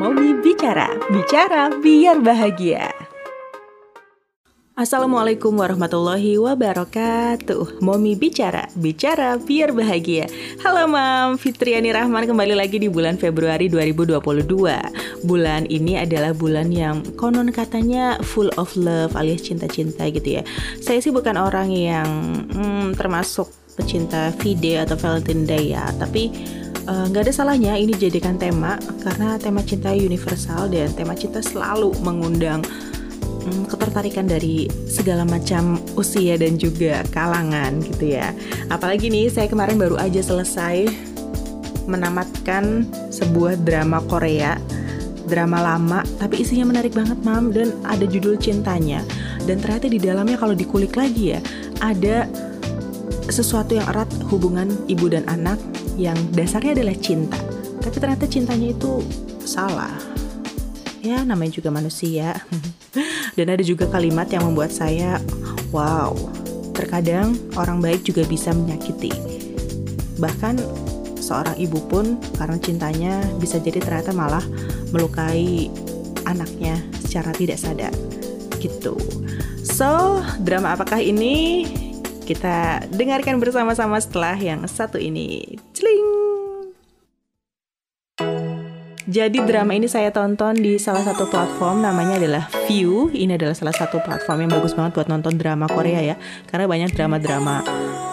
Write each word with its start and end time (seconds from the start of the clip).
Momi 0.00 0.32
Bicara, 0.40 0.96
bicara 1.12 1.68
biar 1.76 2.24
bahagia. 2.24 2.88
Assalamualaikum 4.72 5.52
warahmatullahi 5.52 6.40
wabarakatuh. 6.40 7.84
Momi 7.84 8.16
bicara, 8.16 8.64
bicara 8.80 9.36
biar 9.36 9.76
bahagia. 9.76 10.24
Halo 10.64 10.88
Mam, 10.88 11.36
Fitriani 11.36 11.92
Rahman 11.92 12.24
kembali 12.24 12.56
lagi 12.56 12.80
di 12.80 12.88
bulan 12.88 13.20
Februari 13.20 13.68
2022 13.68 15.28
Bulan 15.28 15.68
ini 15.68 16.00
adalah 16.00 16.32
bulan 16.32 16.72
yang 16.72 17.04
konon 17.20 17.52
katanya 17.52 18.16
full 18.24 18.48
of 18.56 18.72
love 18.80 19.12
alias 19.20 19.44
cinta-cinta 19.44 20.08
gitu 20.08 20.40
ya. 20.40 20.42
Saya 20.80 21.04
sih 21.04 21.12
bukan 21.12 21.36
orang 21.36 21.68
yang 21.68 22.08
hmm, 22.48 22.96
termasuk 22.96 23.52
pecinta 23.76 24.32
video 24.40 24.80
atau 24.88 24.96
Valentine 24.96 25.44
Day 25.44 25.76
ya. 25.76 25.84
Tapi 26.00 26.32
nggak 26.86 27.20
uh, 27.20 27.26
ada 27.28 27.32
salahnya 27.34 27.76
ini 27.76 27.92
jadikan 27.96 28.40
tema 28.40 28.80
karena 29.04 29.36
tema 29.36 29.60
cinta 29.60 29.92
universal 29.92 30.70
dan 30.72 30.88
tema 30.96 31.12
cinta 31.12 31.44
selalu 31.44 31.92
mengundang 32.00 32.64
hmm, 33.44 33.68
ketertarikan 33.68 34.24
dari 34.24 34.68
segala 34.88 35.28
macam 35.28 35.76
usia 35.98 36.40
dan 36.40 36.56
juga 36.56 37.04
kalangan 37.12 37.84
gitu 37.84 38.16
ya. 38.16 38.32
Apalagi 38.72 39.12
nih 39.12 39.28
saya 39.28 39.50
kemarin 39.50 39.76
baru 39.76 40.00
aja 40.00 40.24
selesai 40.24 40.88
menamatkan 41.90 42.86
sebuah 43.10 43.58
drama 43.66 43.98
Korea 44.06 44.54
drama 45.30 45.62
lama 45.62 46.00
tapi 46.18 46.42
isinya 46.42 46.74
menarik 46.74 46.90
banget 46.90 47.18
mam 47.22 47.54
dan 47.54 47.70
ada 47.86 48.02
judul 48.02 48.34
cintanya 48.34 49.06
dan 49.46 49.62
ternyata 49.62 49.86
di 49.86 50.02
dalamnya 50.02 50.34
kalau 50.34 50.58
dikulik 50.58 50.98
lagi 50.98 51.38
ya 51.38 51.40
ada 51.78 52.26
sesuatu 53.32 53.78
yang 53.78 53.86
erat 53.88 54.10
hubungan 54.28 54.68
ibu 54.90 55.06
dan 55.06 55.26
anak 55.30 55.56
yang 55.94 56.16
dasarnya 56.34 56.76
adalah 56.76 56.96
cinta. 56.98 57.38
Tapi 57.80 57.96
ternyata 57.96 58.26
cintanya 58.28 58.74
itu 58.74 59.00
salah. 59.42 59.94
Ya 61.00 61.24
namanya 61.24 61.56
juga 61.56 61.72
manusia. 61.72 62.36
Dan 63.38 63.48
ada 63.48 63.64
juga 63.64 63.88
kalimat 63.88 64.28
yang 64.28 64.44
membuat 64.44 64.74
saya 64.74 65.16
wow. 65.72 66.12
Terkadang 66.76 67.38
orang 67.56 67.80
baik 67.80 68.04
juga 68.04 68.26
bisa 68.28 68.52
menyakiti. 68.52 69.12
Bahkan 70.20 70.60
seorang 71.20 71.56
ibu 71.56 71.80
pun 71.88 72.20
karena 72.36 72.58
cintanya 72.60 73.14
bisa 73.38 73.56
jadi 73.62 73.80
ternyata 73.80 74.12
malah 74.12 74.44
melukai 74.92 75.70
anaknya 76.28 76.76
secara 77.00 77.32
tidak 77.32 77.56
sadar. 77.56 77.94
Gitu. 78.60 78.92
So 79.64 80.20
drama 80.44 80.76
apakah 80.76 81.00
ini 81.00 81.64
kita 82.30 82.86
dengarkan 82.94 83.42
bersama-sama 83.42 83.98
setelah 83.98 84.38
yang 84.38 84.62
satu 84.70 85.02
ini 85.02 85.58
Celing 85.74 86.06
jadi 89.10 89.42
drama 89.42 89.74
ini 89.74 89.90
saya 89.90 90.14
tonton 90.14 90.54
di 90.54 90.78
salah 90.78 91.02
satu 91.02 91.26
platform 91.26 91.82
namanya 91.82 92.14
adalah 92.14 92.46
View. 92.70 93.10
Ini 93.10 93.34
adalah 93.34 93.58
salah 93.58 93.74
satu 93.74 93.98
platform 93.98 94.46
yang 94.46 94.54
bagus 94.54 94.70
banget 94.70 95.02
buat 95.02 95.10
nonton 95.10 95.34
drama 95.34 95.66
Korea 95.66 95.98
ya. 95.98 96.16
Karena 96.46 96.70
banyak 96.70 96.94
drama-drama 96.94 97.66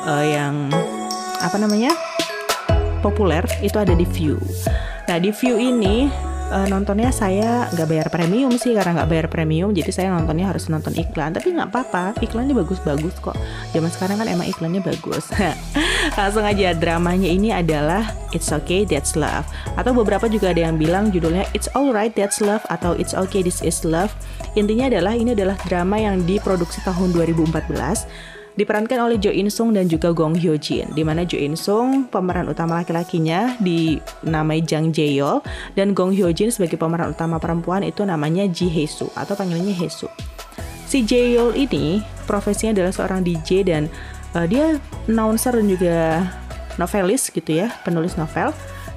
uh, 0.10 0.26
yang 0.26 0.74
apa 1.38 1.54
namanya? 1.62 1.94
populer 3.02 3.46
itu 3.62 3.78
ada 3.78 3.94
di 3.94 4.04
View. 4.04 4.42
Nah, 5.08 5.18
di 5.22 5.30
View 5.32 5.56
ini 5.56 6.10
uh, 6.52 6.68
nontonnya 6.68 7.12
saya 7.12 7.68
nggak 7.72 7.88
bayar 7.88 8.08
premium 8.08 8.54
sih 8.56 8.72
karena 8.76 9.02
nggak 9.02 9.10
bayar 9.10 9.28
premium 9.28 9.72
jadi 9.76 9.92
saya 9.92 10.08
nontonnya 10.14 10.50
harus 10.50 10.68
nonton 10.72 10.96
iklan. 10.96 11.36
Tapi 11.36 11.54
nggak 11.54 11.70
apa-apa 11.72 12.18
iklannya 12.24 12.56
bagus-bagus 12.56 13.16
kok. 13.20 13.36
Zaman 13.76 13.92
sekarang 13.92 14.18
kan 14.22 14.28
emang 14.28 14.48
iklannya 14.48 14.82
bagus. 14.84 15.28
Langsung 16.20 16.48
aja 16.48 16.72
dramanya 16.72 17.28
ini 17.28 17.52
adalah 17.52 18.08
It's 18.32 18.50
Okay 18.52 18.88
That's 18.88 19.20
Love. 19.20 19.48
Atau 19.76 19.92
beberapa 19.92 20.32
juga 20.32 20.56
ada 20.56 20.68
yang 20.70 20.80
bilang 20.80 21.12
judulnya 21.12 21.48
It's 21.52 21.68
Alright 21.76 22.16
That's 22.16 22.40
Love 22.40 22.64
atau 22.72 22.96
It's 22.96 23.12
Okay 23.12 23.44
This 23.44 23.60
Is 23.64 23.84
Love. 23.84 24.14
Intinya 24.56 24.90
adalah 24.90 25.14
ini 25.14 25.38
adalah 25.38 25.60
drama 25.68 26.02
yang 26.02 26.24
diproduksi 26.26 26.82
tahun 26.82 27.14
2014 27.14 28.28
diperankan 28.58 28.98
oleh 29.06 29.22
Jo 29.22 29.30
In 29.30 29.54
Sung 29.54 29.72
dan 29.72 29.86
juga 29.86 30.10
Gong 30.12 30.34
Hyo 30.34 30.58
Jin 30.58 30.90
di 30.98 31.06
mana 31.06 31.24
Jo 31.24 31.38
In 31.38 31.54
Sung 31.54 32.10
pemeran 32.10 32.50
utama 32.50 32.82
laki-lakinya 32.82 33.54
dinamai 33.62 34.66
Jang 34.66 34.90
Jae-yeol 34.90 35.46
dan 35.78 35.94
Gong 35.94 36.12
Hyo 36.18 36.34
Jin 36.34 36.50
sebagai 36.50 36.76
pemeran 36.76 37.14
utama 37.14 37.38
perempuan 37.38 37.86
itu 37.86 38.02
namanya 38.02 38.50
Ji 38.50 38.66
Hee 38.68 38.90
Soo 38.90 39.14
atau 39.14 39.38
panggilannya 39.38 39.78
Hee 39.78 39.94
Soo. 39.94 40.10
Si 40.90 41.06
Jae-yeol 41.06 41.54
ini 41.54 42.02
profesinya 42.26 42.82
adalah 42.82 42.92
seorang 42.92 43.22
DJ 43.22 43.64
dan 43.64 43.84
uh, 44.34 44.50
dia 44.50 44.82
announcer 45.06 45.54
dan 45.54 45.68
juga 45.70 46.26
novelis 46.82 47.30
gitu 47.30 47.62
ya, 47.62 47.70
penulis 47.86 48.18
novel. 48.18 48.52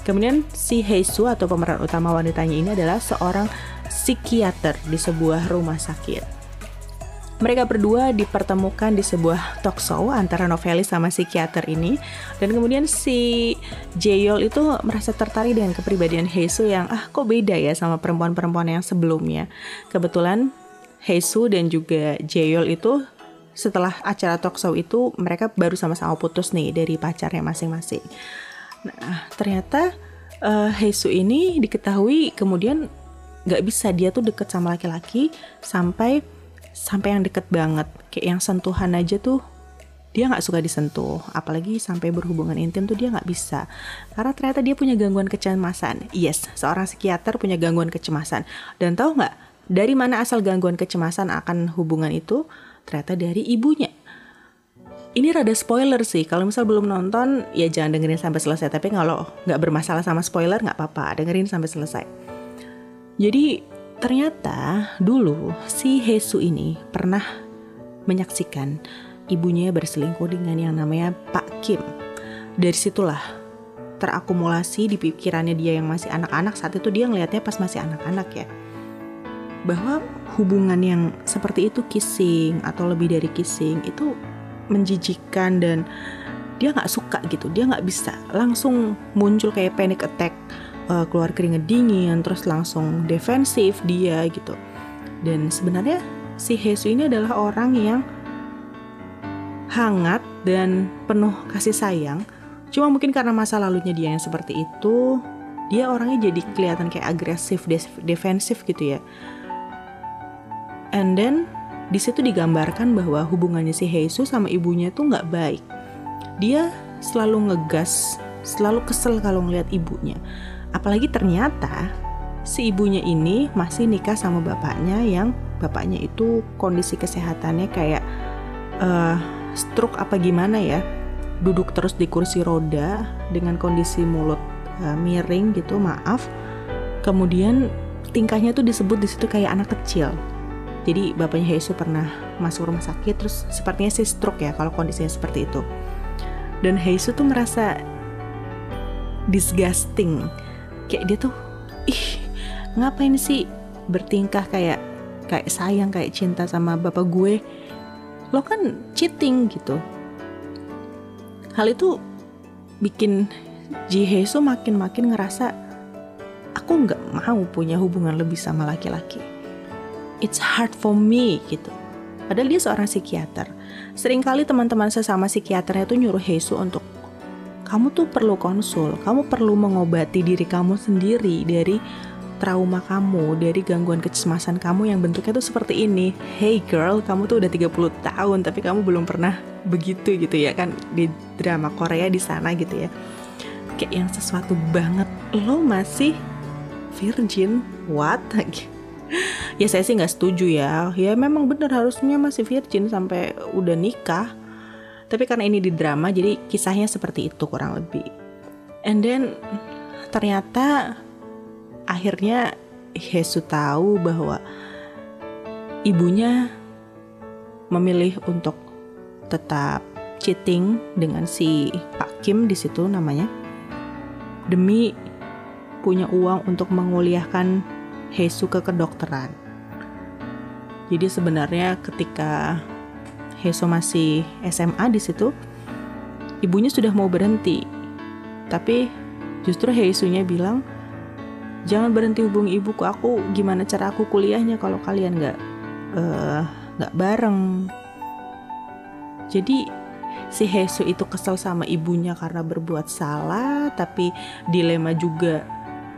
Kemudian 0.08 0.48
si 0.56 0.80
Hee 0.80 1.04
Soo 1.04 1.28
atau 1.28 1.44
pemeran 1.44 1.84
utama 1.84 2.16
wanitanya 2.16 2.56
ini 2.56 2.70
adalah 2.72 2.96
seorang 2.96 3.44
psikiater 3.92 4.80
di 4.88 4.96
sebuah 4.96 5.52
rumah 5.52 5.76
sakit. 5.76 6.39
Mereka 7.40 7.64
berdua 7.64 8.12
dipertemukan 8.12 8.92
di 8.92 9.00
sebuah 9.00 9.64
talk 9.64 9.80
show 9.80 10.12
antara 10.12 10.44
novelis 10.44 10.92
sama 10.92 11.08
psikiater 11.08 11.64
ini 11.72 11.96
dan 12.36 12.52
kemudian 12.52 12.84
si 12.84 13.56
Jeyol 13.96 14.44
itu 14.44 14.60
merasa 14.84 15.16
tertarik 15.16 15.56
dengan 15.56 15.72
kepribadian 15.72 16.28
Heisu 16.28 16.68
yang 16.68 16.84
ah 16.92 17.08
kok 17.08 17.24
beda 17.24 17.56
ya 17.56 17.72
sama 17.72 17.96
perempuan-perempuan 17.96 18.68
yang 18.68 18.84
sebelumnya. 18.84 19.48
Kebetulan 19.88 20.52
Heisu 21.00 21.48
dan 21.48 21.72
juga 21.72 22.20
Jeyol 22.20 22.68
itu 22.76 23.08
setelah 23.56 23.96
acara 24.04 24.36
talk 24.36 24.60
show 24.60 24.76
itu 24.76 25.16
mereka 25.16 25.48
baru 25.56 25.80
sama-sama 25.80 26.20
putus 26.20 26.52
nih 26.52 26.76
dari 26.76 27.00
pacarnya 27.00 27.40
masing-masing. 27.40 28.04
Nah, 28.84 29.32
ternyata 29.32 29.96
uh, 30.44 30.68
Heisu 30.76 31.08
ini 31.08 31.56
diketahui 31.56 32.36
kemudian 32.36 32.92
nggak 33.48 33.64
bisa 33.64 33.88
dia 33.96 34.12
tuh 34.12 34.20
deket 34.20 34.52
sama 34.52 34.76
laki-laki 34.76 35.32
sampai 35.64 36.20
sampai 36.80 37.12
yang 37.12 37.22
deket 37.22 37.44
banget. 37.52 37.84
Kayak 38.08 38.26
yang 38.36 38.40
sentuhan 38.40 38.96
aja 38.96 39.20
tuh 39.20 39.44
dia 40.10 40.26
nggak 40.26 40.42
suka 40.42 40.58
disentuh. 40.64 41.20
Apalagi 41.36 41.76
sampai 41.76 42.08
berhubungan 42.08 42.56
intim 42.56 42.88
tuh 42.88 42.96
dia 42.96 43.12
nggak 43.12 43.28
bisa. 43.28 43.68
Karena 44.16 44.32
ternyata 44.32 44.64
dia 44.64 44.72
punya 44.72 44.96
gangguan 44.96 45.28
kecemasan. 45.28 46.08
Yes 46.16 46.48
seorang 46.56 46.88
psikiater 46.88 47.36
punya 47.36 47.60
gangguan 47.60 47.92
kecemasan. 47.92 48.48
Dan 48.80 48.96
tahu 48.96 49.20
nggak 49.20 49.34
dari 49.70 49.92
mana 49.92 50.24
asal 50.24 50.40
gangguan 50.40 50.80
kecemasan 50.80 51.28
akan 51.28 51.76
hubungan 51.76 52.10
itu? 52.10 52.48
Ternyata 52.88 53.14
dari 53.14 53.44
ibunya. 53.44 53.92
Ini 55.10 55.34
rada 55.34 55.50
spoiler 55.54 56.06
sih. 56.06 56.22
Kalau 56.22 56.46
misal 56.46 56.66
belum 56.66 56.86
nonton 56.86 57.42
ya 57.50 57.66
jangan 57.66 57.98
dengerin 57.98 58.18
sampai 58.18 58.40
selesai. 58.42 58.70
Tapi 58.70 58.94
kalau 58.94 59.26
nggak 59.46 59.58
bermasalah 59.58 60.02
sama 60.06 60.22
spoiler 60.22 60.58
nggak 60.58 60.78
apa-apa. 60.78 61.18
Dengerin 61.22 61.50
sampai 61.50 61.70
selesai. 61.70 62.04
Jadi 63.20 63.62
Ternyata 64.00 64.96
dulu 64.96 65.52
si 65.68 66.00
Hesu 66.00 66.40
ini 66.40 66.72
pernah 66.88 67.20
menyaksikan 68.08 68.80
ibunya 69.28 69.68
berselingkuh 69.76 70.24
dengan 70.24 70.56
yang 70.56 70.80
namanya 70.80 71.12
Pak 71.36 71.60
Kim. 71.60 71.84
Dari 72.56 72.72
situlah 72.72 73.20
terakumulasi 74.00 74.88
di 74.88 74.96
pikirannya 74.96 75.52
dia 75.52 75.76
yang 75.76 75.84
masih 75.84 76.08
anak-anak 76.08 76.56
saat 76.56 76.80
itu 76.80 76.88
dia 76.88 77.12
ngelihatnya 77.12 77.44
pas 77.44 77.60
masih 77.60 77.84
anak-anak 77.84 78.28
ya. 78.32 78.48
Bahwa 79.68 80.00
hubungan 80.40 80.80
yang 80.80 81.12
seperti 81.28 81.68
itu 81.68 81.84
kissing 81.92 82.56
atau 82.64 82.88
lebih 82.88 83.12
dari 83.12 83.28
kissing 83.36 83.84
itu 83.84 84.16
menjijikan 84.72 85.60
dan 85.60 85.84
dia 86.56 86.72
nggak 86.72 86.88
suka 86.88 87.20
gitu 87.28 87.52
dia 87.52 87.68
nggak 87.68 87.84
bisa 87.84 88.16
langsung 88.32 88.96
muncul 89.12 89.52
kayak 89.52 89.76
panic 89.76 90.04
attack 90.04 90.32
uh, 90.90 91.06
keluar 91.06 91.30
keringet 91.30 91.70
dingin 91.70 92.20
terus 92.26 92.44
langsung 92.44 93.06
defensif 93.06 93.78
dia 93.86 94.26
gitu. 94.26 94.58
Dan 95.22 95.48
sebenarnya 95.48 96.02
si 96.34 96.58
Hesu 96.58 96.90
ini 96.90 97.06
adalah 97.06 97.38
orang 97.38 97.70
yang 97.78 98.00
hangat 99.70 100.20
dan 100.42 100.90
penuh 101.06 101.32
kasih 101.54 101.72
sayang. 101.72 102.26
Cuma 102.74 102.90
mungkin 102.90 103.14
karena 103.14 103.30
masa 103.30 103.62
lalunya 103.62 103.94
dia 103.94 104.10
yang 104.10 104.22
seperti 104.22 104.66
itu 104.66 105.22
dia 105.70 105.86
orangnya 105.86 106.30
jadi 106.34 106.42
kelihatan 106.58 106.90
kayak 106.90 107.14
agresif 107.14 107.70
defensif 108.02 108.66
gitu 108.66 108.98
ya. 108.98 109.00
And 110.90 111.14
then 111.14 111.46
di 111.94 112.02
situ 112.02 112.18
digambarkan 112.18 112.90
bahwa 112.98 113.22
hubungannya 113.22 113.70
si 113.70 113.86
Heisu 113.86 114.26
sama 114.26 114.50
ibunya 114.50 114.90
tuh 114.90 115.06
nggak 115.06 115.30
baik. 115.30 115.62
Dia 116.42 116.74
selalu 116.98 117.54
ngegas 117.54 118.18
selalu 118.42 118.82
kesel 118.88 119.20
kalau 119.20 119.44
ngeliat 119.44 119.68
ibunya 119.68 120.16
Apalagi 120.70 121.10
ternyata 121.10 121.90
si 122.46 122.70
ibunya 122.70 123.02
ini 123.04 123.50
masih 123.52 123.84
nikah 123.84 124.16
sama 124.16 124.40
bapaknya 124.40 125.02
yang 125.02 125.36
bapaknya 125.60 126.00
itu 126.00 126.40
kondisi 126.56 126.96
kesehatannya 126.96 127.68
kayak 127.68 128.02
uh, 128.80 129.18
stroke 129.52 129.98
apa 129.98 130.16
gimana 130.16 130.56
ya? 130.56 130.80
Duduk 131.40 131.72
terus 131.72 131.96
di 131.96 132.04
kursi 132.04 132.44
roda 132.44 133.04
dengan 133.32 133.56
kondisi 133.56 134.04
mulut 134.04 134.40
uh, 134.84 134.96
miring 134.96 135.52
gitu 135.56 135.76
maaf. 135.76 136.28
Kemudian 137.00 137.72
tingkahnya 138.12 138.52
tuh 138.52 138.64
disebut 138.64 139.00
di 139.00 139.08
situ 139.08 139.26
kayak 139.26 139.52
anak 139.56 139.68
kecil. 139.72 140.12
Jadi 140.88 141.12
bapaknya 141.12 141.56
Heisu 141.56 141.76
pernah 141.76 142.08
masuk 142.40 142.72
rumah 142.72 142.80
sakit 142.80 143.14
terus 143.20 143.44
sepertinya 143.52 143.92
sih 143.92 144.08
stroke 144.08 144.40
ya 144.40 144.56
kalau 144.56 144.72
kondisinya 144.72 145.12
seperti 145.12 145.44
itu. 145.44 145.60
Dan 146.64 146.76
Heisu 146.76 147.12
tuh 147.12 147.28
merasa 147.28 147.76
disgusting 149.28 150.24
kayak 150.90 151.04
dia 151.06 151.16
tuh 151.16 151.32
ih 151.86 152.18
ngapain 152.74 153.14
sih 153.14 153.46
bertingkah 153.86 154.46
kayak 154.50 154.82
kayak 155.30 155.46
sayang 155.46 155.94
kayak 155.94 156.10
cinta 156.10 156.44
sama 156.50 156.74
bapak 156.74 157.06
gue? 157.06 157.38
Lo 158.34 158.42
kan 158.42 158.74
cheating 158.98 159.46
gitu. 159.46 159.78
Hal 161.54 161.70
itu 161.70 161.98
bikin 162.82 163.30
Ji 163.86 164.02
Heso 164.02 164.42
makin-makin 164.42 165.14
ngerasa 165.14 165.54
aku 166.58 166.86
nggak 166.86 167.00
mau 167.14 167.42
punya 167.50 167.78
hubungan 167.78 168.18
lebih 168.18 168.38
sama 168.38 168.66
laki-laki. 168.66 169.22
It's 170.18 170.42
hard 170.42 170.74
for 170.74 170.94
me 170.94 171.38
gitu. 171.46 171.70
Padahal 172.26 172.50
dia 172.50 172.62
seorang 172.62 172.86
psikiater. 172.86 173.50
Seringkali 173.98 174.46
teman-teman 174.46 174.90
sesama 174.90 175.26
psikiaternya 175.26 175.86
tuh 175.90 175.98
nyuruh 175.98 176.22
Heso 176.22 176.58
untuk 176.58 176.79
kamu 177.70 177.94
tuh 177.94 178.10
perlu 178.10 178.34
konsul, 178.34 178.98
kamu 179.06 179.30
perlu 179.30 179.54
mengobati 179.54 180.26
diri 180.26 180.42
kamu 180.42 180.74
sendiri 180.74 181.46
dari 181.46 181.78
trauma 182.42 182.82
kamu, 182.82 183.38
dari 183.38 183.62
gangguan 183.62 184.02
kecemasan 184.02 184.58
kamu 184.58 184.90
yang 184.90 184.98
bentuknya 184.98 185.38
tuh 185.38 185.46
seperti 185.46 185.86
ini. 185.86 186.10
Hey 186.42 186.58
girl, 186.66 186.98
kamu 186.98 187.30
tuh 187.30 187.38
udah 187.38 187.46
30 187.46 187.70
tahun 188.02 188.38
tapi 188.42 188.58
kamu 188.58 188.82
belum 188.82 189.06
pernah 189.06 189.38
begitu 189.70 190.18
gitu 190.18 190.34
ya 190.34 190.50
kan 190.50 190.74
di 190.98 191.06
drama 191.38 191.70
Korea 191.78 192.10
di 192.10 192.18
sana 192.18 192.58
gitu 192.58 192.74
ya. 192.74 192.90
Kayak 193.78 193.92
yang 193.94 194.08
sesuatu 194.10 194.58
banget. 194.74 195.06
Lo 195.30 195.62
masih 195.62 196.18
virgin? 196.98 197.62
What? 197.86 198.18
ya 199.62 199.66
saya 199.70 199.86
sih 199.86 199.94
nggak 199.94 200.10
setuju 200.10 200.50
ya. 200.50 200.90
Ya 200.98 201.14
memang 201.14 201.46
bener 201.46 201.70
harusnya 201.70 202.18
masih 202.18 202.42
virgin 202.42 202.90
sampai 202.90 203.30
udah 203.54 203.78
nikah. 203.78 204.39
Tapi 205.10 205.26
karena 205.26 205.50
ini 205.50 205.58
di 205.58 205.74
drama 205.74 206.14
jadi 206.14 206.38
kisahnya 206.46 206.86
seperti 206.86 207.26
itu 207.26 207.44
kurang 207.50 207.74
lebih. 207.74 208.06
And 208.86 209.02
then 209.02 209.34
ternyata 210.14 210.94
akhirnya 211.90 212.54
Hesu 212.94 213.42
tahu 213.42 213.98
bahwa 213.98 214.38
ibunya 215.82 216.50
memilih 217.74 218.22
untuk 218.30 218.54
tetap 219.30 219.82
cheating 220.22 220.78
dengan 220.94 221.26
si 221.26 221.70
Pak 221.98 222.22
Kim 222.22 222.46
di 222.46 222.54
situ 222.54 222.86
namanya 222.86 223.26
demi 224.50 224.94
punya 225.80 226.06
uang 226.10 226.50
untuk 226.50 226.68
menguliahkan 226.70 227.62
Hesu 228.10 228.50
ke 228.50 228.62
kedokteran. 228.62 229.30
Jadi 230.90 231.06
sebenarnya 231.06 231.78
ketika 231.78 232.58
Hesu 233.40 233.64
masih 233.64 234.22
SMA 234.46 234.92
di 234.92 235.00
situ, 235.00 235.32
ibunya 236.44 236.68
sudah 236.68 236.92
mau 236.92 237.08
berhenti. 237.08 237.64
Tapi 238.52 238.86
justru 239.44 239.72
Hesunya 239.72 240.22
bilang, 240.22 240.60
jangan 241.68 241.92
berhenti 241.92 242.24
hubungi 242.24 242.56
ibuku 242.56 242.84
aku 242.84 243.20
gimana 243.36 243.68
cara 243.68 243.92
aku 243.92 244.08
kuliahnya 244.08 244.56
kalau 244.56 244.80
kalian 244.80 245.16
nggak 245.16 245.36
eh, 245.96 246.42
nggak 246.80 246.92
uh, 246.92 246.96
bareng 246.96 247.68
jadi 249.28 249.68
si 250.32 250.46
Hesu 250.48 250.86
itu 250.86 251.04
kesel 251.04 251.36
sama 251.36 251.68
ibunya 251.68 252.16
karena 252.16 252.40
berbuat 252.40 252.86
salah 252.88 253.68
tapi 253.74 254.14
dilema 254.48 254.96
juga 254.96 255.44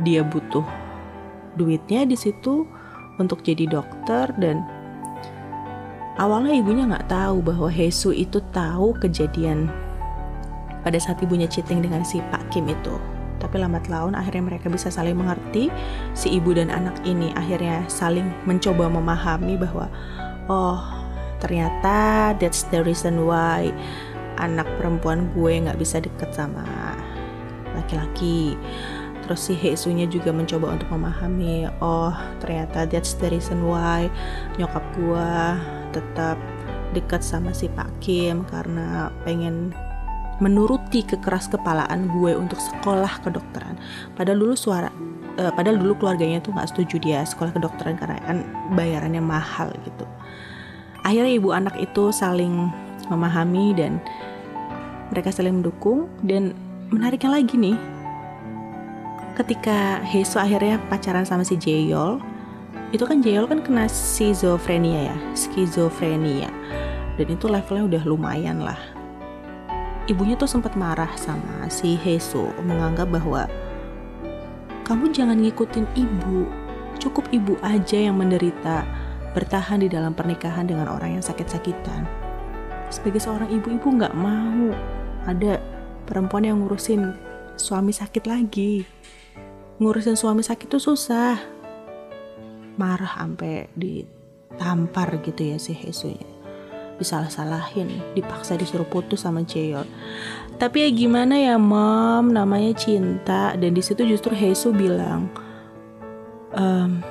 dia 0.02 0.26
butuh 0.26 0.64
duitnya 1.54 2.08
di 2.08 2.16
situ 2.16 2.64
untuk 3.20 3.44
jadi 3.44 3.68
dokter 3.68 4.32
dan 4.40 4.64
awalnya 6.20 6.52
ibunya 6.52 6.84
nggak 6.88 7.08
tahu 7.08 7.40
bahwa 7.40 7.68
Hesu 7.72 8.12
itu 8.12 8.40
tahu 8.52 8.92
kejadian 9.00 9.72
pada 10.82 10.98
saat 10.98 11.22
ibunya 11.22 11.46
cheating 11.46 11.80
dengan 11.80 12.02
si 12.02 12.18
Pak 12.28 12.50
Kim 12.50 12.68
itu. 12.68 12.98
Tapi 13.38 13.58
lambat 13.58 13.90
laun 13.90 14.14
akhirnya 14.14 14.54
mereka 14.54 14.70
bisa 14.70 14.86
saling 14.86 15.18
mengerti 15.18 15.66
si 16.14 16.38
ibu 16.38 16.54
dan 16.54 16.70
anak 16.70 16.94
ini 17.02 17.34
akhirnya 17.34 17.82
saling 17.90 18.30
mencoba 18.46 18.86
memahami 18.86 19.58
bahwa 19.58 19.90
oh 20.46 20.78
ternyata 21.42 22.30
that's 22.38 22.62
the 22.70 22.78
reason 22.86 23.26
why 23.26 23.66
anak 24.38 24.66
perempuan 24.78 25.26
gue 25.34 25.58
nggak 25.58 25.78
bisa 25.78 25.98
deket 25.98 26.30
sama 26.30 26.62
laki-laki. 27.74 28.54
Terus 29.22 29.50
si 29.50 29.54
Hesunya 29.54 30.06
juga 30.06 30.30
mencoba 30.30 30.78
untuk 30.78 30.90
memahami 30.94 31.66
oh 31.82 32.14
ternyata 32.38 32.86
that's 32.86 33.18
the 33.18 33.26
reason 33.26 33.66
why 33.66 34.06
nyokap 34.54 34.82
gue 34.94 35.30
tetap 35.92 36.40
dekat 36.92 37.24
sama 37.24 37.52
si 37.56 37.68
Pak 37.72 37.88
Kim 38.04 38.44
karena 38.48 39.08
pengen 39.24 39.72
menuruti 40.42 41.06
kekeras 41.06 41.46
kepalaan 41.46 42.10
gue 42.10 42.34
untuk 42.34 42.58
sekolah 42.58 43.22
kedokteran. 43.22 43.78
Padahal 44.18 44.42
dulu 44.42 44.54
suara, 44.58 44.90
uh, 45.38 45.52
padahal 45.54 45.78
dulu 45.78 46.02
keluarganya 46.02 46.42
tuh 46.42 46.50
nggak 46.56 46.72
setuju 46.74 46.98
dia 46.98 47.20
sekolah 47.22 47.54
kedokteran 47.54 47.94
karena 48.00 48.18
kan 48.26 48.42
bayarannya 48.74 49.22
mahal 49.22 49.70
gitu. 49.86 50.04
Akhirnya 51.06 51.32
ibu 51.34 51.54
anak 51.54 51.78
itu 51.78 52.10
saling 52.10 52.70
memahami 53.06 53.74
dan 53.76 54.02
mereka 55.12 55.28
saling 55.28 55.60
mendukung 55.60 56.08
dan 56.24 56.56
menariknya 56.88 57.30
lagi 57.36 57.54
nih, 57.56 57.76
ketika 59.36 60.00
Heso 60.04 60.40
akhirnya 60.40 60.80
pacaran 60.88 61.24
sama 61.24 61.44
si 61.44 61.56
Jeyol, 61.56 62.20
itu 62.92 63.08
kan 63.08 63.24
Jeyol 63.24 63.48
kan 63.48 63.64
kena 63.64 63.88
skizofrenia 63.88 65.08
ya, 65.08 65.16
skizofrenia, 65.32 66.52
dan 67.16 67.26
itu 67.26 67.48
levelnya 67.48 67.88
udah 67.88 68.02
lumayan 68.04 68.60
lah. 68.60 68.76
Ibunya 70.12 70.36
tuh 70.36 70.44
sempat 70.44 70.76
marah 70.76 71.08
sama 71.16 71.72
si 71.72 71.96
Heso 71.96 72.52
menganggap 72.60 73.08
bahwa 73.08 73.48
kamu 74.84 75.08
jangan 75.08 75.40
ngikutin 75.40 75.88
ibu. 75.96 76.44
Cukup 77.00 77.32
ibu 77.32 77.56
aja 77.64 77.96
yang 77.96 78.20
menderita 78.20 78.84
bertahan 79.32 79.80
di 79.80 79.88
dalam 79.88 80.12
pernikahan 80.12 80.68
dengan 80.68 80.92
orang 80.92 81.16
yang 81.16 81.24
sakit-sakitan. 81.24 82.04
Sebagai 82.92 83.24
seorang 83.24 83.48
ibu-ibu 83.48 83.88
nggak 83.88 84.12
mau 84.12 84.68
ada 85.24 85.56
perempuan 86.04 86.44
yang 86.44 86.60
ngurusin 86.60 87.16
suami 87.56 87.96
sakit 87.96 88.28
lagi. 88.28 88.84
Ngurusin 89.80 90.18
suami 90.18 90.44
sakit 90.44 90.68
tuh 90.68 90.82
susah 90.82 91.61
marah 92.76 93.18
sampai 93.18 93.68
ditampar 93.76 95.20
gitu 95.24 95.54
ya 95.54 95.56
si 95.60 95.72
Hesonya 95.76 96.30
disalah-salahin 97.00 98.14
dipaksa 98.14 98.54
disuruh 98.54 98.86
putus 98.86 99.26
sama 99.26 99.42
Jeol 99.42 99.88
tapi 100.62 100.86
ya 100.86 100.90
gimana 100.94 101.34
ya 101.42 101.58
mom? 101.58 102.30
Namanya 102.30 102.70
cinta. 102.78 103.58
Dan 103.58 103.74
di 103.74 103.82
situ 103.82 104.06
justru 104.06 104.30
Hesu 104.30 104.70
bilang 104.70 105.26
um, 106.54 107.02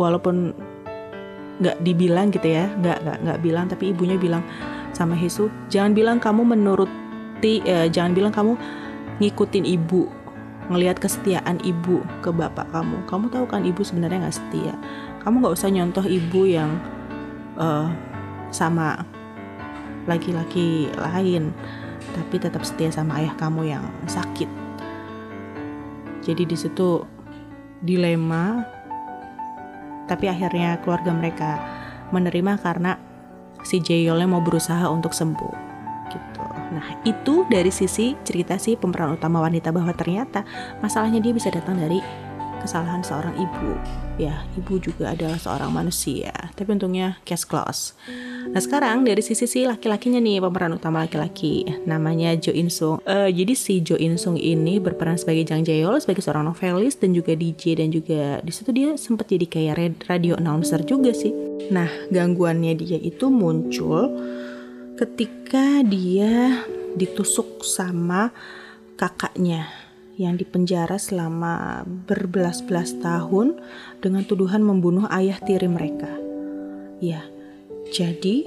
walaupun 0.00 0.56
nggak 1.60 1.84
dibilang 1.84 2.32
gitu 2.32 2.48
ya 2.48 2.72
nggak 2.80 2.98
nggak 3.04 3.18
nggak 3.22 3.38
bilang 3.44 3.66
tapi 3.68 3.92
ibunya 3.92 4.16
bilang 4.16 4.40
sama 4.96 5.14
Hesu 5.14 5.52
jangan 5.68 5.92
bilang 5.94 6.18
kamu 6.18 6.42
menuruti 6.42 7.60
eh, 7.62 7.86
jangan 7.92 8.16
bilang 8.16 8.32
kamu 8.32 8.56
ngikutin 9.20 9.62
ibu 9.68 10.08
ngelihat 10.72 10.98
kesetiaan 10.98 11.60
ibu 11.62 12.00
ke 12.24 12.32
bapak 12.32 12.66
kamu. 12.72 13.04
Kamu 13.06 13.28
tahu 13.28 13.44
kan 13.46 13.62
ibu 13.62 13.84
sebenarnya 13.84 14.26
nggak 14.26 14.36
setia. 14.36 14.74
Kamu 15.22 15.44
nggak 15.44 15.54
usah 15.54 15.68
nyontoh 15.70 16.04
ibu 16.08 16.48
yang 16.48 16.80
uh, 17.60 17.92
sama 18.48 19.04
laki-laki 20.08 20.90
lain 20.98 21.54
tapi 22.12 22.36
tetap 22.42 22.66
setia 22.66 22.90
sama 22.90 23.22
ayah 23.22 23.34
kamu 23.38 23.70
yang 23.70 23.84
sakit. 24.10 24.50
Jadi 26.22 26.42
di 26.48 26.56
situ 26.58 27.06
dilema 27.82 28.66
tapi 30.10 30.26
akhirnya 30.26 30.82
keluarga 30.82 31.14
mereka 31.14 31.50
menerima 32.10 32.58
karena 32.60 32.98
si 33.62 33.78
Jeyolnya 33.78 34.28
mau 34.28 34.42
berusaha 34.42 34.90
untuk 34.90 35.14
sembuh 35.14 35.54
gitu. 36.10 36.51
Nah 36.72 37.04
itu 37.04 37.44
dari 37.52 37.68
sisi 37.68 38.16
cerita 38.24 38.56
si 38.56 38.74
pemeran 38.74 39.14
utama 39.14 39.44
wanita 39.44 39.68
bahwa 39.70 39.92
ternyata 39.92 40.42
masalahnya 40.80 41.20
dia 41.20 41.36
bisa 41.36 41.52
datang 41.52 41.76
dari 41.76 42.00
kesalahan 42.62 43.02
seorang 43.02 43.34
ibu. 43.34 43.74
Ya 44.22 44.46
ibu 44.54 44.78
juga 44.78 45.10
adalah 45.10 45.36
seorang 45.36 45.74
manusia. 45.74 46.30
Tapi 46.54 46.78
untungnya 46.78 47.18
case 47.26 47.42
close. 47.42 47.98
Nah 48.46 48.62
sekarang 48.62 49.02
dari 49.02 49.18
sisi 49.18 49.50
si 49.50 49.66
laki-lakinya 49.66 50.22
nih 50.22 50.38
pemeran 50.38 50.78
utama 50.78 51.02
laki-laki 51.02 51.66
namanya 51.84 52.38
Jo 52.38 52.54
In 52.54 52.70
Sung. 52.70 53.02
Uh, 53.02 53.26
jadi 53.26 53.52
si 53.58 53.82
Jo 53.82 53.98
In 53.98 54.14
Sung 54.14 54.38
ini 54.38 54.78
berperan 54.78 55.18
sebagai 55.18 55.42
Jang 55.42 55.66
Jae-yeol 55.66 55.98
sebagai 55.98 56.22
seorang 56.22 56.46
novelis 56.46 56.94
dan 56.94 57.10
juga 57.10 57.34
DJ 57.34 57.82
dan 57.82 57.90
juga 57.90 58.38
di 58.40 58.52
situ 58.54 58.70
dia 58.70 58.94
sempat 58.94 59.26
jadi 59.26 59.44
kayak 59.50 60.06
radio 60.06 60.38
announcer 60.38 60.86
juga 60.86 61.10
sih. 61.10 61.34
Nah 61.74 61.90
gangguannya 62.14 62.78
dia 62.78 63.00
itu 63.02 63.26
muncul 63.26 64.06
ketika 65.02 65.82
dia 65.82 66.62
ditusuk 66.94 67.66
sama 67.66 68.30
kakaknya 68.94 69.66
yang 70.14 70.38
dipenjara 70.38 70.94
selama 70.94 71.82
berbelas-belas 72.06 72.94
tahun 73.02 73.58
dengan 73.98 74.22
tuduhan 74.22 74.62
membunuh 74.62 75.10
ayah 75.10 75.42
tiri 75.42 75.66
mereka. 75.66 76.06
Ya, 77.02 77.26
jadi 77.90 78.46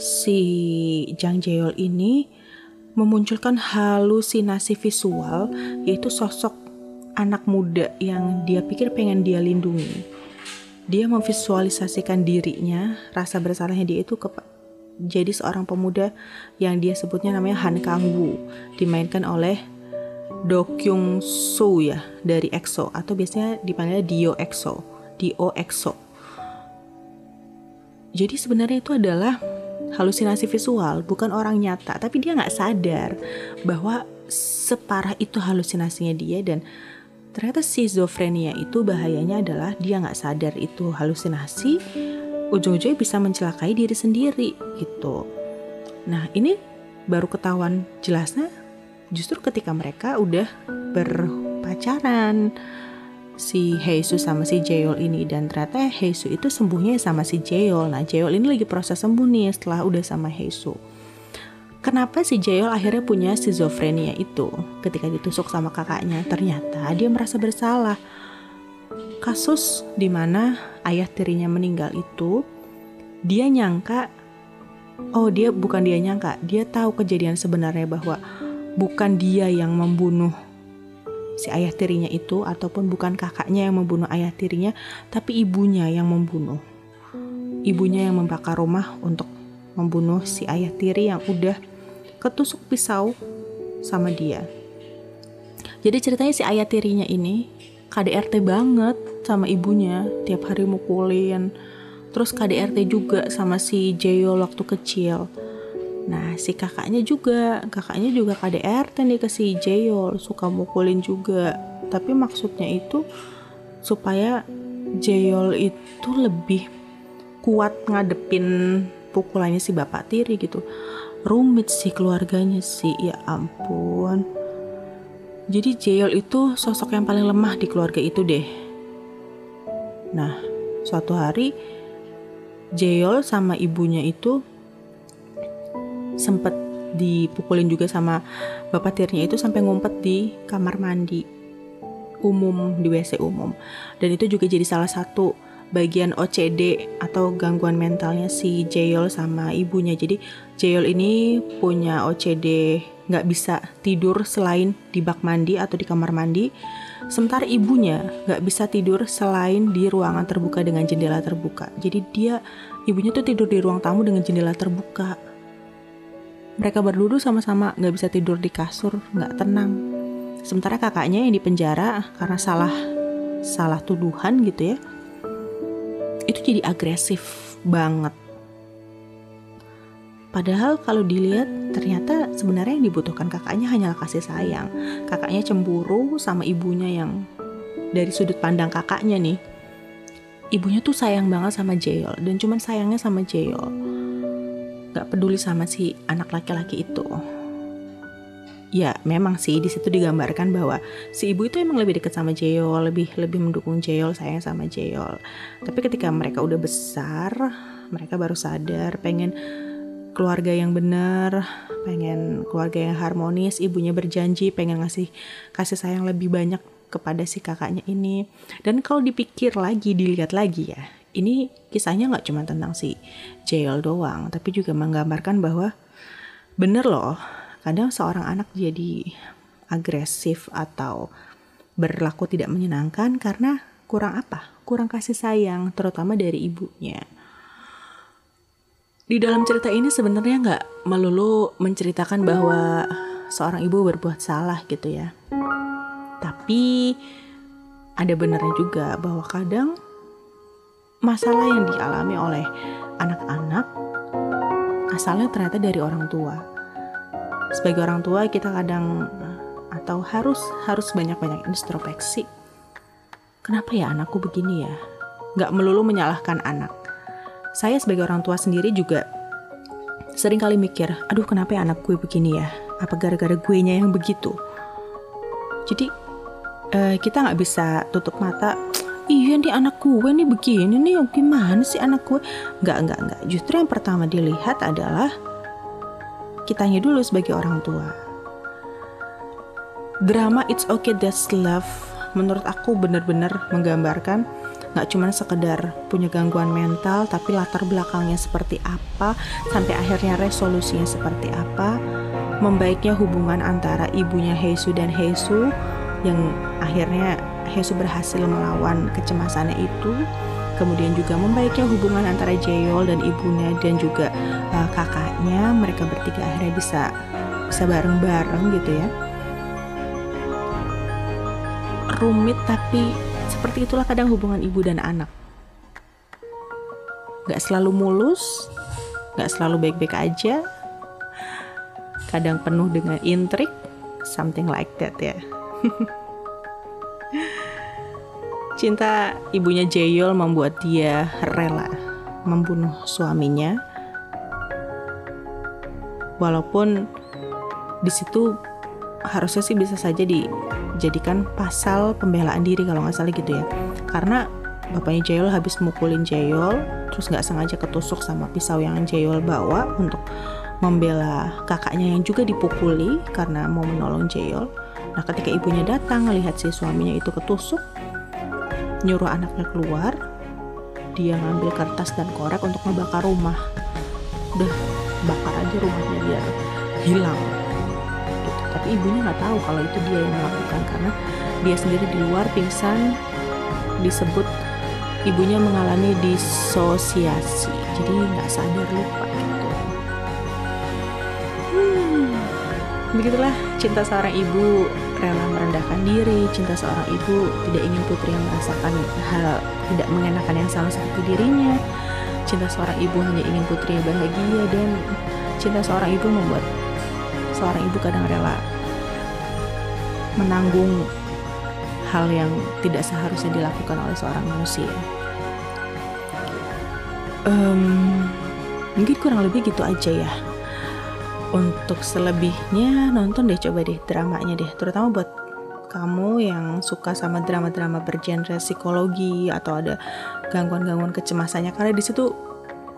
si 0.00 0.40
Jang 1.20 1.44
Jeol 1.44 1.76
ini 1.76 2.24
memunculkan 2.96 3.60
halusinasi 3.60 4.80
visual 4.80 5.52
yaitu 5.84 6.08
sosok 6.08 6.56
anak 7.20 7.44
muda 7.44 7.92
yang 8.00 8.48
dia 8.48 8.64
pikir 8.64 8.96
pengen 8.96 9.20
dia 9.20 9.44
lindungi. 9.44 10.08
Dia 10.88 11.04
memvisualisasikan 11.04 12.24
dirinya, 12.24 12.96
rasa 13.12 13.36
bersalahnya 13.44 13.84
dia 13.84 14.00
itu 14.00 14.16
ke 14.16 14.32
jadi 15.06 15.32
seorang 15.32 15.64
pemuda 15.64 16.12
yang 16.60 16.80
dia 16.82 16.92
sebutnya 16.92 17.32
namanya 17.32 17.62
Han 17.64 17.80
Kang 17.80 18.04
Woo, 18.12 18.36
dimainkan 18.76 19.24
oleh 19.24 19.56
Do 20.44 20.64
Kyung 20.76 21.20
Soo 21.24 21.84
ya 21.84 22.00
dari 22.24 22.48
EXO 22.52 22.92
atau 22.92 23.12
biasanya 23.12 23.60
dipanggil 23.64 24.04
Dio 24.04 24.32
EXO, 24.36 24.84
Dio 25.20 25.52
EXO. 25.56 25.92
Jadi 28.10 28.34
sebenarnya 28.34 28.82
itu 28.82 28.92
adalah 28.96 29.38
halusinasi 29.94 30.50
visual, 30.50 31.06
bukan 31.06 31.30
orang 31.30 31.60
nyata, 31.62 31.98
tapi 31.98 32.18
dia 32.18 32.34
nggak 32.34 32.52
sadar 32.52 33.14
bahwa 33.62 34.02
separah 34.30 35.18
itu 35.18 35.42
halusinasinya 35.42 36.14
dia 36.14 36.40
dan 36.40 36.62
ternyata 37.34 37.62
schizophrenia 37.62 38.54
itu 38.58 38.82
bahayanya 38.82 39.42
adalah 39.42 39.70
dia 39.78 40.02
nggak 40.02 40.18
sadar 40.18 40.54
itu 40.58 40.90
halusinasi 40.94 41.78
ujung-ujungnya 42.50 42.98
bisa 42.98 43.16
mencelakai 43.22 43.72
diri 43.72 43.94
sendiri 43.94 44.54
gitu. 44.78 45.26
Nah 46.06 46.26
ini 46.34 46.58
baru 47.06 47.30
ketahuan 47.30 47.86
jelasnya 48.02 48.50
justru 49.14 49.38
ketika 49.42 49.70
mereka 49.74 50.18
udah 50.18 50.46
berpacaran. 50.94 52.52
Si 53.40 53.72
Heisu 53.80 54.20
sama 54.20 54.44
si 54.44 54.60
Jeol 54.60 55.00
ini 55.00 55.24
dan 55.24 55.48
ternyata 55.48 55.88
Heisu 55.88 56.28
itu 56.28 56.52
sembuhnya 56.52 57.00
sama 57.00 57.24
si 57.24 57.40
Jeol. 57.40 57.88
Nah, 57.88 58.04
Jeol 58.04 58.36
ini 58.36 58.52
lagi 58.52 58.68
proses 58.68 59.00
sembuh 59.00 59.24
nih 59.24 59.48
setelah 59.56 59.80
udah 59.80 60.04
sama 60.04 60.28
Heisu. 60.28 60.76
Kenapa 61.80 62.20
si 62.20 62.36
Jaeol 62.36 62.68
akhirnya 62.68 63.00
punya 63.00 63.32
schizophrenia 63.32 64.12
itu? 64.20 64.52
Ketika 64.84 65.08
ditusuk 65.08 65.48
sama 65.48 65.72
kakaknya 65.72 66.20
ternyata 66.28 66.84
dia 66.92 67.08
merasa 67.08 67.40
bersalah 67.40 67.96
kasus 69.22 69.86
di 69.94 70.10
mana 70.10 70.58
ayah 70.86 71.06
tirinya 71.06 71.46
meninggal 71.46 71.94
itu 71.94 72.42
dia 73.22 73.46
nyangka 73.46 74.08
oh 75.12 75.28
dia 75.28 75.52
bukan 75.52 75.84
dia 75.84 75.98
nyangka 76.00 76.40
dia 76.42 76.64
tahu 76.66 76.96
kejadian 76.98 77.36
sebenarnya 77.36 77.86
bahwa 77.86 78.18
bukan 78.74 79.20
dia 79.20 79.46
yang 79.46 79.76
membunuh 79.76 80.32
si 81.40 81.48
ayah 81.48 81.72
tirinya 81.72 82.08
itu 82.10 82.44
ataupun 82.44 82.90
bukan 82.90 83.16
kakaknya 83.16 83.68
yang 83.68 83.80
membunuh 83.80 84.08
ayah 84.12 84.32
tirinya 84.34 84.76
tapi 85.08 85.40
ibunya 85.40 85.88
yang 85.88 86.08
membunuh 86.08 86.60
ibunya 87.64 88.08
yang 88.08 88.16
membakar 88.16 88.56
rumah 88.56 88.96
untuk 89.04 89.28
membunuh 89.76 90.24
si 90.24 90.48
ayah 90.48 90.72
tiri 90.72 91.12
yang 91.12 91.20
udah 91.28 91.56
ketusuk 92.20 92.60
pisau 92.68 93.16
sama 93.80 94.12
dia. 94.12 94.44
Jadi 95.80 95.96
ceritanya 96.04 96.32
si 96.36 96.44
ayah 96.44 96.68
tirinya 96.68 97.08
ini 97.08 97.48
KDRT 97.90 98.40
banget 98.40 98.96
sama 99.26 99.50
ibunya, 99.50 100.06
tiap 100.24 100.46
hari 100.46 100.64
mukulin. 100.64 101.50
Terus 102.10 102.30
KDRT 102.30 102.78
juga 102.86 103.20
sama 103.30 103.58
si 103.58 103.94
Jeyo 103.94 104.38
waktu 104.38 104.62
kecil. 104.62 105.26
Nah, 106.10 106.34
si 106.38 106.54
kakaknya 106.56 107.02
juga, 107.02 107.62
kakaknya 107.70 108.10
juga 108.10 108.34
KDRT 108.34 109.06
nih 109.06 109.18
ke 109.20 109.28
si 109.30 109.54
Jeyo, 109.58 110.18
suka 110.18 110.46
mukulin 110.50 111.02
juga. 111.02 111.54
Tapi 111.90 112.14
maksudnya 112.14 112.66
itu 112.66 113.02
supaya 113.82 114.42
Jeyol 114.98 115.54
itu 115.54 116.10
lebih 116.10 116.66
kuat 117.40 117.72
ngadepin 117.86 118.84
pukulannya 119.10 119.58
si 119.62 119.72
bapak 119.72 120.12
tiri 120.12 120.36
gitu 120.36 120.62
rumit 121.24 121.68
sih 121.68 121.92
keluarganya 121.92 122.60
sih 122.64 122.92
ya 123.00 123.16
ampun 123.28 124.39
jadi 125.50 125.74
Jeyol 125.74 126.14
itu 126.14 126.54
sosok 126.54 126.94
yang 126.94 127.02
paling 127.02 127.26
lemah 127.26 127.58
di 127.58 127.66
keluarga 127.66 127.98
itu 127.98 128.22
deh 128.22 128.46
nah 130.14 130.38
suatu 130.86 131.18
hari 131.18 131.50
Jeyol 132.70 133.26
sama 133.26 133.58
ibunya 133.58 134.06
itu 134.06 134.46
sempet 136.14 136.54
dipukulin 136.94 137.66
juga 137.66 137.90
sama 137.90 138.22
bapak 138.70 139.02
tirinya 139.02 139.26
itu 139.26 139.34
sampai 139.34 139.62
ngumpet 139.62 139.98
di 139.98 140.38
kamar 140.46 140.78
mandi 140.78 141.26
umum 142.22 142.78
di 142.78 142.86
WC 142.86 143.18
umum 143.18 143.50
dan 143.98 144.08
itu 144.14 144.30
juga 144.30 144.46
jadi 144.46 144.62
salah 144.62 144.90
satu 144.90 145.34
bagian 145.70 146.14
OCD 146.18 146.90
atau 146.98 147.30
gangguan 147.34 147.78
mentalnya 147.78 148.26
si 148.26 148.66
Jeyol 148.66 149.06
sama 149.06 149.54
ibunya. 149.54 149.94
Jadi 149.94 150.18
Jeyol 150.58 150.90
ini 150.90 151.38
punya 151.62 152.04
OCD 152.10 152.78
nggak 153.10 153.26
bisa 153.26 153.58
tidur 153.82 154.22
selain 154.22 154.72
di 154.94 155.02
bak 155.02 155.26
mandi 155.26 155.58
atau 155.58 155.74
di 155.74 155.82
kamar 155.82 156.14
mandi. 156.14 156.54
Sementara 157.10 157.42
ibunya 157.42 158.06
nggak 158.30 158.40
bisa 158.46 158.70
tidur 158.70 159.02
selain 159.10 159.74
di 159.74 159.90
ruangan 159.90 160.22
terbuka 160.30 160.62
dengan 160.62 160.86
jendela 160.86 161.18
terbuka. 161.18 161.74
Jadi 161.82 161.98
dia 162.14 162.38
ibunya 162.86 163.10
tuh 163.10 163.26
tidur 163.26 163.50
di 163.50 163.58
ruang 163.58 163.82
tamu 163.82 164.06
dengan 164.06 164.22
jendela 164.22 164.54
terbuka. 164.54 165.18
Mereka 166.62 166.78
berdua 166.78 167.18
sama-sama 167.18 167.74
nggak 167.74 167.94
bisa 167.98 168.06
tidur 168.06 168.38
di 168.38 168.48
kasur, 168.52 169.02
nggak 169.10 169.42
tenang. 169.42 169.70
Sementara 170.46 170.78
kakaknya 170.78 171.26
yang 171.26 171.34
di 171.34 171.42
penjara 171.42 172.06
karena 172.16 172.38
salah 172.38 172.72
salah 173.42 173.80
tuduhan 173.80 174.44
gitu 174.44 174.76
ya 174.76 174.78
itu 176.30 176.38
jadi 176.46 176.60
agresif 176.62 177.56
banget. 177.66 178.14
Padahal 180.30 180.78
kalau 180.78 181.02
dilihat 181.02 181.74
ternyata 181.74 182.30
sebenarnya 182.38 182.78
yang 182.78 182.86
dibutuhkan 182.86 183.26
kakaknya 183.26 183.66
hanyalah 183.66 183.98
kasih 183.98 184.22
sayang. 184.22 184.70
Kakaknya 185.10 185.42
cemburu 185.42 186.18
sama 186.22 186.46
ibunya 186.46 187.02
yang 187.02 187.26
dari 187.90 188.14
sudut 188.14 188.38
pandang 188.38 188.70
kakaknya 188.70 189.18
nih. 189.18 189.38
Ibunya 190.54 190.82
tuh 190.82 190.94
sayang 190.94 191.26
banget 191.30 191.58
sama 191.58 191.74
Jeol 191.74 192.14
dan 192.22 192.38
cuman 192.38 192.62
sayangnya 192.62 192.98
sama 192.98 193.26
Jeol. 193.26 193.70
Gak 194.94 195.06
peduli 195.10 195.38
sama 195.38 195.66
si 195.66 195.94
anak 196.10 196.30
laki-laki 196.34 196.82
itu 196.82 197.06
ya 198.70 198.94
memang 199.02 199.34
sih 199.34 199.58
di 199.58 199.66
situ 199.66 199.90
digambarkan 199.90 200.54
bahwa 200.54 200.78
si 201.10 201.34
ibu 201.34 201.46
itu 201.46 201.58
emang 201.58 201.78
lebih 201.78 201.98
dekat 201.98 202.14
sama 202.14 202.30
Jeol, 202.30 202.86
lebih 202.86 203.10
lebih 203.18 203.42
mendukung 203.42 203.82
Jeol, 203.82 204.14
sayang 204.14 204.42
sama 204.42 204.70
Jeol. 204.70 205.18
Tapi 205.66 205.78
ketika 205.82 206.06
mereka 206.08 206.40
udah 206.40 206.56
besar, 206.56 207.34
mereka 207.90 208.14
baru 208.14 208.38
sadar 208.38 209.02
pengen 209.02 209.34
keluarga 210.12 210.52
yang 210.52 210.74
benar, 210.74 211.46
pengen 211.86 212.44
keluarga 212.48 212.90
yang 212.90 212.96
harmonis, 212.98 213.62
ibunya 213.62 213.94
berjanji 213.94 214.52
pengen 214.52 214.82
ngasih 214.82 215.08
kasih 215.54 215.78
sayang 215.78 216.04
lebih 216.04 216.28
banyak 216.28 216.60
kepada 216.90 217.22
si 217.24 217.38
kakaknya 217.38 217.86
ini. 217.86 218.26
Dan 218.66 218.82
kalau 218.82 219.00
dipikir 219.00 219.54
lagi, 219.54 219.94
dilihat 219.94 220.34
lagi 220.34 220.74
ya, 220.74 220.90
ini 221.14 221.48
kisahnya 221.70 222.10
nggak 222.10 222.26
cuma 222.26 222.42
tentang 222.42 222.74
si 222.74 222.98
Jeol 223.46 223.82
doang, 223.82 224.28
tapi 224.28 224.50
juga 224.50 224.74
menggambarkan 224.74 225.38
bahwa 225.38 225.72
bener 226.58 226.84
loh 226.84 227.16
kadang 227.62 227.94
seorang 227.94 228.26
anak 228.26 228.48
jadi 228.52 229.06
agresif 229.70 230.50
atau 230.50 231.08
berlaku 231.78 232.26
tidak 232.26 232.50
menyenangkan 232.50 233.16
karena 233.16 233.62
kurang 233.86 234.18
apa? 234.18 234.50
Kurang 234.66 234.90
kasih 234.90 235.16
sayang, 235.16 235.70
terutama 235.74 236.14
dari 236.18 236.46
ibunya. 236.46 237.02
Di 239.10 239.18
dalam 239.18 239.42
cerita 239.42 239.66
ini 239.66 239.90
sebenarnya 239.90 240.36
nggak 240.38 240.86
melulu 240.86 241.50
menceritakan 241.58 242.22
bahwa 242.22 242.86
seorang 243.26 243.58
ibu 243.66 243.82
berbuat 243.82 244.22
salah 244.22 244.62
gitu 244.70 244.86
ya. 244.86 245.10
Tapi 246.22 246.94
ada 247.98 248.14
benarnya 248.14 248.54
juga 248.54 248.94
bahwa 249.02 249.26
kadang 249.26 249.74
masalah 251.02 251.42
yang 251.42 251.66
dialami 251.66 252.14
oleh 252.14 252.46
anak-anak 253.02 253.66
asalnya 254.94 255.26
ternyata 255.34 255.58
dari 255.58 255.82
orang 255.82 256.06
tua 256.06 256.38
sebagai 257.50 257.82
orang 257.82 258.06
tua 258.06 258.30
kita 258.30 258.46
kadang 258.52 259.10
atau 259.74 260.06
harus 260.06 260.38
harus 260.70 260.86
banyak-banyak 260.94 261.50
introspeksi. 261.50 262.30
Kenapa 263.42 263.74
ya 263.74 263.90
anakku 263.90 264.22
begini 264.22 264.62
ya? 264.62 264.74
Gak 265.34 265.50
melulu 265.50 265.82
menyalahkan 265.82 266.46
anak. 266.46 266.79
Saya 267.50 267.76
sebagai 267.82 268.06
orang 268.06 268.22
tua 268.22 268.38
sendiri 268.38 268.70
juga 268.70 269.06
sering 270.14 270.38
kali 270.38 270.54
mikir, 270.54 270.90
aduh 271.10 271.26
kenapa 271.26 271.58
ya 271.58 271.66
anak 271.66 271.82
gue 271.82 271.98
begini 271.98 272.38
ya? 272.38 272.46
Apa 272.78 272.94
gara-gara 272.94 273.34
gue 273.34 273.58
nya 273.62 273.78
yang 273.78 273.90
begitu? 273.90 274.34
Jadi 275.66 275.86
uh, 276.74 276.96
kita 276.98 277.26
nggak 277.26 277.38
bisa 277.38 277.86
tutup 277.90 278.18
mata. 278.22 278.54
Iya 279.10 279.42
nih 279.42 279.50
anak 279.50 279.82
gue 279.82 280.06
nih 280.06 280.22
begini 280.22 280.78
nih, 280.78 281.02
gimana 281.10 281.66
sih 281.66 281.82
anak 281.82 282.06
gue? 282.06 282.22
Nggak, 282.62 282.78
nggak, 282.86 282.98
nggak. 283.02 283.20
Justru 283.26 283.58
yang 283.58 283.66
pertama 283.66 284.06
dilihat 284.06 284.62
adalah 284.62 285.10
kitanya 286.46 286.78
dulu 286.78 287.02
sebagai 287.02 287.34
orang 287.34 287.58
tua. 287.66 287.90
Drama 290.06 290.46
It's 290.46 290.64
Okay 290.70 290.94
That's 290.94 291.34
Love 291.34 291.66
menurut 292.14 292.46
aku 292.46 292.78
benar-benar 292.78 293.50
menggambarkan 293.50 294.26
nggak 294.70 294.86
cuma 294.86 295.10
sekedar 295.10 295.74
punya 295.90 296.06
gangguan 296.06 296.54
mental 296.54 297.10
tapi 297.10 297.34
latar 297.34 297.66
belakangnya 297.66 298.14
seperti 298.14 298.62
apa 298.62 299.18
sampai 299.50 299.74
akhirnya 299.74 300.14
resolusinya 300.14 300.86
seperti 300.86 301.26
apa 301.34 301.82
membaiknya 302.40 302.96
hubungan 302.96 303.44
antara 303.44 303.86
ibunya 303.92 304.32
Heisu 304.32 304.72
dan 304.72 304.88
Heisu 304.88 305.52
yang 306.02 306.32
akhirnya 306.64 307.20
Hesu 307.50 307.76
berhasil 307.76 308.22
melawan 308.24 308.88
kecemasannya 308.96 309.56
itu. 309.58 309.92
Kemudian 310.56 310.92
juga 310.92 311.16
membaiknya 311.16 311.64
hubungan 311.64 312.04
antara 312.04 312.36
Jeyol 312.36 312.84
dan 312.84 313.00
ibunya 313.00 313.56
dan 313.64 313.80
juga 313.80 314.12
uh, 314.52 314.68
kakaknya. 314.76 315.56
Mereka 315.56 315.88
bertiga 315.88 316.20
akhirnya 316.20 316.52
bisa 316.52 316.82
bisa 317.48 317.64
bareng-bareng 317.64 318.44
gitu 318.60 318.70
ya. 318.76 318.86
Rumit 322.00 322.38
tapi 322.44 322.92
seperti 323.30 323.64
itulah 323.64 323.86
kadang 323.86 324.10
hubungan 324.10 324.42
ibu 324.42 324.60
dan 324.60 324.82
anak. 324.82 325.08
Gak 327.30 327.38
selalu 327.38 327.70
mulus 327.70 328.50
gak 329.18 329.30
selalu 329.30 329.68
baik-baik 329.68 329.94
aja. 329.94 330.42
Kadang 332.10 332.42
penuh 332.42 332.66
dengan 332.72 332.98
intrik 333.06 333.50
something 334.02 334.48
like 334.50 334.70
that 334.82 334.96
ya. 334.98 335.14
Cinta 338.60 339.16
ibunya 339.32 339.64
Jeyol 339.64 340.12
membuat 340.12 340.58
dia 340.60 341.08
rela 341.36 341.70
membunuh 342.26 342.74
suaminya. 342.84 343.56
Walaupun 346.20 346.84
di 347.80 347.88
situ 347.88 348.36
harusnya 349.04 349.42
sih 349.44 349.56
bisa 349.56 349.76
saja 349.76 350.04
dijadikan 350.04 351.24
pasal 351.36 351.96
pembelaan 351.96 352.44
diri 352.44 352.64
kalau 352.64 352.84
nggak 352.84 352.96
salah 352.96 353.12
gitu 353.12 353.32
ya. 353.32 353.44
Karena 353.88 354.28
bapaknya 354.70 355.02
Jeyol 355.02 355.28
habis 355.32 355.58
mukulin 355.58 356.06
Jeyol, 356.06 356.60
terus 356.94 357.10
nggak 357.10 357.24
sengaja 357.24 357.56
ketusuk 357.58 358.04
sama 358.04 358.28
pisau 358.30 358.60
yang 358.62 358.84
Jeyol 358.84 359.24
bawa 359.24 359.66
untuk 359.80 360.00
membela 360.60 361.32
kakaknya 361.48 361.96
yang 361.96 362.04
juga 362.04 362.22
dipukuli 362.22 363.00
karena 363.16 363.48
mau 363.48 363.64
menolong 363.64 364.06
Jeyol. 364.06 364.46
Nah, 364.94 365.02
ketika 365.06 365.32
ibunya 365.32 365.64
datang 365.64 366.04
melihat 366.04 366.36
si 366.36 366.52
suaminya 366.52 367.00
itu 367.00 367.08
ketusuk, 367.08 367.60
nyuruh 368.84 369.08
anaknya 369.08 369.48
keluar, 369.48 369.92
dia 370.92 371.16
ngambil 371.16 371.54
kertas 371.56 371.96
dan 371.96 372.10
korek 372.18 372.42
untuk 372.44 372.60
membakar 372.68 373.00
rumah. 373.00 373.38
Udah 374.36 374.52
bakar 375.08 375.32
aja 375.40 375.56
rumahnya 375.56 375.98
biar 376.04 376.24
hilang. 376.84 377.39
Ibunya 378.70 379.02
nggak 379.02 379.18
tahu 379.18 379.36
kalau 379.42 379.60
itu 379.66 379.78
dia 379.90 379.98
yang 379.98 380.14
melakukan 380.14 380.60
karena 380.70 380.90
dia 381.42 381.56
sendiri 381.58 381.84
di 381.90 381.98
luar 382.06 382.26
pingsan 382.38 382.94
disebut 383.82 384.26
ibunya 385.08 385.40
mengalami 385.40 385.96
disosiasi. 386.04 387.50
Jadi 387.50 387.90
nggak 387.90 388.28
sadar 388.28 388.68
lupa 388.70 389.04
gitu. 389.08 389.48
Hmm, 391.50 392.12
begitulah 392.94 393.34
cinta 393.56 393.80
seorang 393.82 394.12
ibu 394.12 394.68
rela 395.00 395.24
merendahkan 395.32 395.80
diri, 395.82 396.28
cinta 396.36 396.52
seorang 396.52 396.86
ibu 396.92 397.26
tidak 397.48 397.62
ingin 397.64 397.82
putri 397.88 398.12
yang 398.12 398.24
merasakan 398.28 398.72
hal 399.08 399.40
tidak 399.72 399.88
mengenakan 399.88 400.36
yang 400.44 400.50
sama 400.52 400.68
seperti 400.68 401.16
dirinya. 401.16 401.56
Cinta 402.28 402.46
seorang 402.46 402.78
ibu 402.78 403.00
hanya 403.00 403.24
ingin 403.24 403.44
putri 403.48 403.74
yang 403.74 403.84
bahagia 403.88 404.42
dan 404.52 404.68
cinta 405.40 405.60
seorang 405.64 405.90
ibu 405.96 406.06
membuat 406.06 406.44
seorang 407.32 407.64
ibu 407.64 407.78
kadang 407.80 408.04
rela 408.04 408.36
menanggung 410.18 410.86
hal 411.90 412.06
yang 412.10 412.30
tidak 412.62 412.86
seharusnya 412.86 413.30
dilakukan 413.34 413.76
oleh 413.78 413.96
seorang 413.98 414.24
manusia. 414.30 414.70
Um, 417.26 418.06
mungkin 418.78 418.96
kurang 418.96 419.26
lebih 419.26 419.44
gitu 419.44 419.60
aja 419.60 420.06
ya. 420.06 420.12
Untuk 421.30 421.82
selebihnya 421.82 422.90
nonton 422.90 423.30
deh 423.30 423.38
coba 423.38 423.62
deh 423.62 423.78
dramanya 423.86 424.34
deh. 424.38 424.50
Terutama 424.58 424.90
buat 424.90 425.08
kamu 425.70 426.26
yang 426.26 426.44
suka 426.58 426.98
sama 426.98 427.22
drama-drama 427.22 427.86
bergenre 427.86 428.42
psikologi 428.42 429.30
atau 429.30 429.62
ada 429.62 429.78
gangguan-gangguan 430.34 430.90
kecemasannya. 430.90 431.54
Karena 431.54 431.70
di 431.70 431.82
situ 431.82 432.29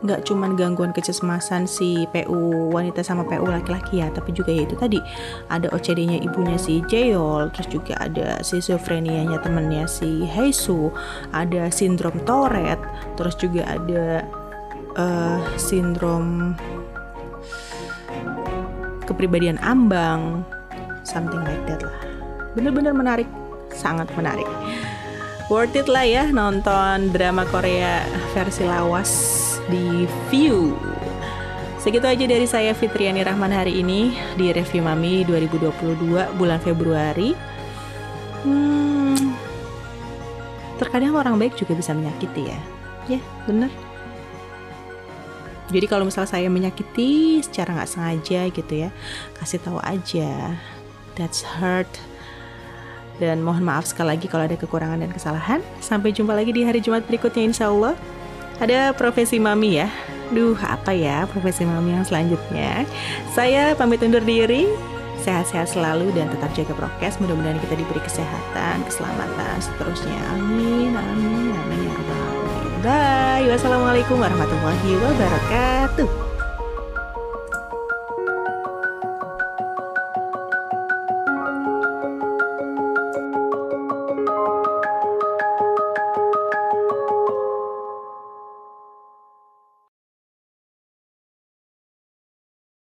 nggak 0.03 0.27
cuman 0.27 0.59
gangguan 0.59 0.91
kecemasan 0.91 1.67
si 1.67 2.11
PU 2.11 2.71
wanita 2.75 3.07
sama 3.07 3.23
PU 3.23 3.47
laki-laki 3.47 4.03
ya 4.03 4.11
tapi 4.11 4.35
juga 4.35 4.51
ya 4.51 4.67
itu 4.67 4.75
tadi 4.75 4.99
ada 5.47 5.71
OCD-nya 5.71 6.19
ibunya 6.23 6.59
si 6.59 6.83
Jeyol 6.91 7.55
terus 7.55 7.71
juga 7.71 7.95
ada 8.03 8.43
schizophrenia-nya 8.43 9.39
temennya 9.41 9.87
si 9.87 10.27
Heisu 10.27 10.91
ada 11.31 11.71
sindrom 11.71 12.19
Tourette 12.27 12.83
terus 13.15 13.39
juga 13.39 13.63
ada 13.67 14.27
uh, 14.99 15.39
sindrom 15.55 16.59
kepribadian 19.13 19.59
ambang, 19.61 20.47
something 21.05 21.43
like 21.45 21.61
that 21.67 21.83
lah. 21.85 21.93
Bener-bener 22.57 22.97
menarik, 22.97 23.29
sangat 23.75 24.09
menarik. 24.17 24.47
Worth 25.53 25.77
it 25.77 25.85
lah 25.91 26.07
ya 26.07 26.25
nonton 26.33 27.13
drama 27.13 27.45
Korea 27.45 28.01
versi 28.33 28.65
lawas 28.65 29.52
di 29.73 30.05
View. 30.29 30.77
Segitu 31.81 32.05
aja 32.05 32.25
dari 32.29 32.47
saya 32.47 32.77
Fitriani 32.77 33.25
Rahman 33.25 33.51
hari 33.51 33.81
ini 33.81 34.15
di 34.39 34.53
review 34.53 34.85
Mami 34.85 35.25
2022 35.27 36.39
bulan 36.39 36.61
Februari. 36.63 37.35
Hmm, 38.47 39.35
terkadang 40.79 41.17
orang 41.17 41.41
baik 41.41 41.59
juga 41.59 41.75
bisa 41.75 41.91
menyakiti 41.91 42.53
ya. 42.53 42.61
Ya, 43.11 43.21
bener. 43.49 43.73
Jadi 45.73 45.87
kalau 45.89 46.07
misalnya 46.07 46.31
saya 46.31 46.47
menyakiti 46.53 47.41
secara 47.43 47.75
nggak 47.75 47.91
sengaja 47.91 48.41
gitu 48.53 48.75
ya, 48.77 48.95
kasih 49.41 49.59
tahu 49.59 49.81
aja. 49.83 50.55
That's 51.17 51.43
hurt. 51.43 51.89
Dan 53.19 53.43
mohon 53.43 53.65
maaf 53.67 53.89
sekali 53.89 54.15
lagi 54.15 54.31
kalau 54.31 54.47
ada 54.47 54.55
kekurangan 54.55 55.03
dan 55.03 55.11
kesalahan. 55.11 55.61
Sampai 55.83 56.15
jumpa 56.15 56.37
lagi 56.37 56.55
di 56.55 56.63
hari 56.63 56.79
Jumat 56.79 57.09
berikutnya 57.09 57.43
insya 57.43 57.73
Allah. 57.73 57.99
Ada 58.59 58.93
profesi 58.93 59.39
mami 59.39 59.81
ya. 59.81 59.89
Duh, 60.33 60.57
apa 60.65 60.97
ya 60.97 61.29
profesi 61.29 61.65
mami 61.65 61.93
yang 61.93 62.05
selanjutnya? 62.09 62.89
Saya 63.37 63.77
pamit 63.77 64.01
undur 64.01 64.25
diri. 64.25 64.69
Sehat-sehat 65.23 65.71
selalu 65.71 66.11
dan 66.19 66.27
tetap 66.35 66.51
jaga 66.51 66.75
prokes. 66.75 67.23
Mudah-mudahan 67.23 67.63
kita 67.63 67.79
diberi 67.79 68.03
kesehatan, 68.03 68.83
keselamatan 68.91 69.57
seterusnya. 69.63 70.19
Amin, 70.35 70.91
amin, 70.99 71.55
amin 71.55 71.81
ya. 71.87 71.97
Bye. 72.83 73.47
Wassalamualaikum 73.47 74.19
warahmatullahi 74.19 74.91
wabarakatuh. 74.99 76.32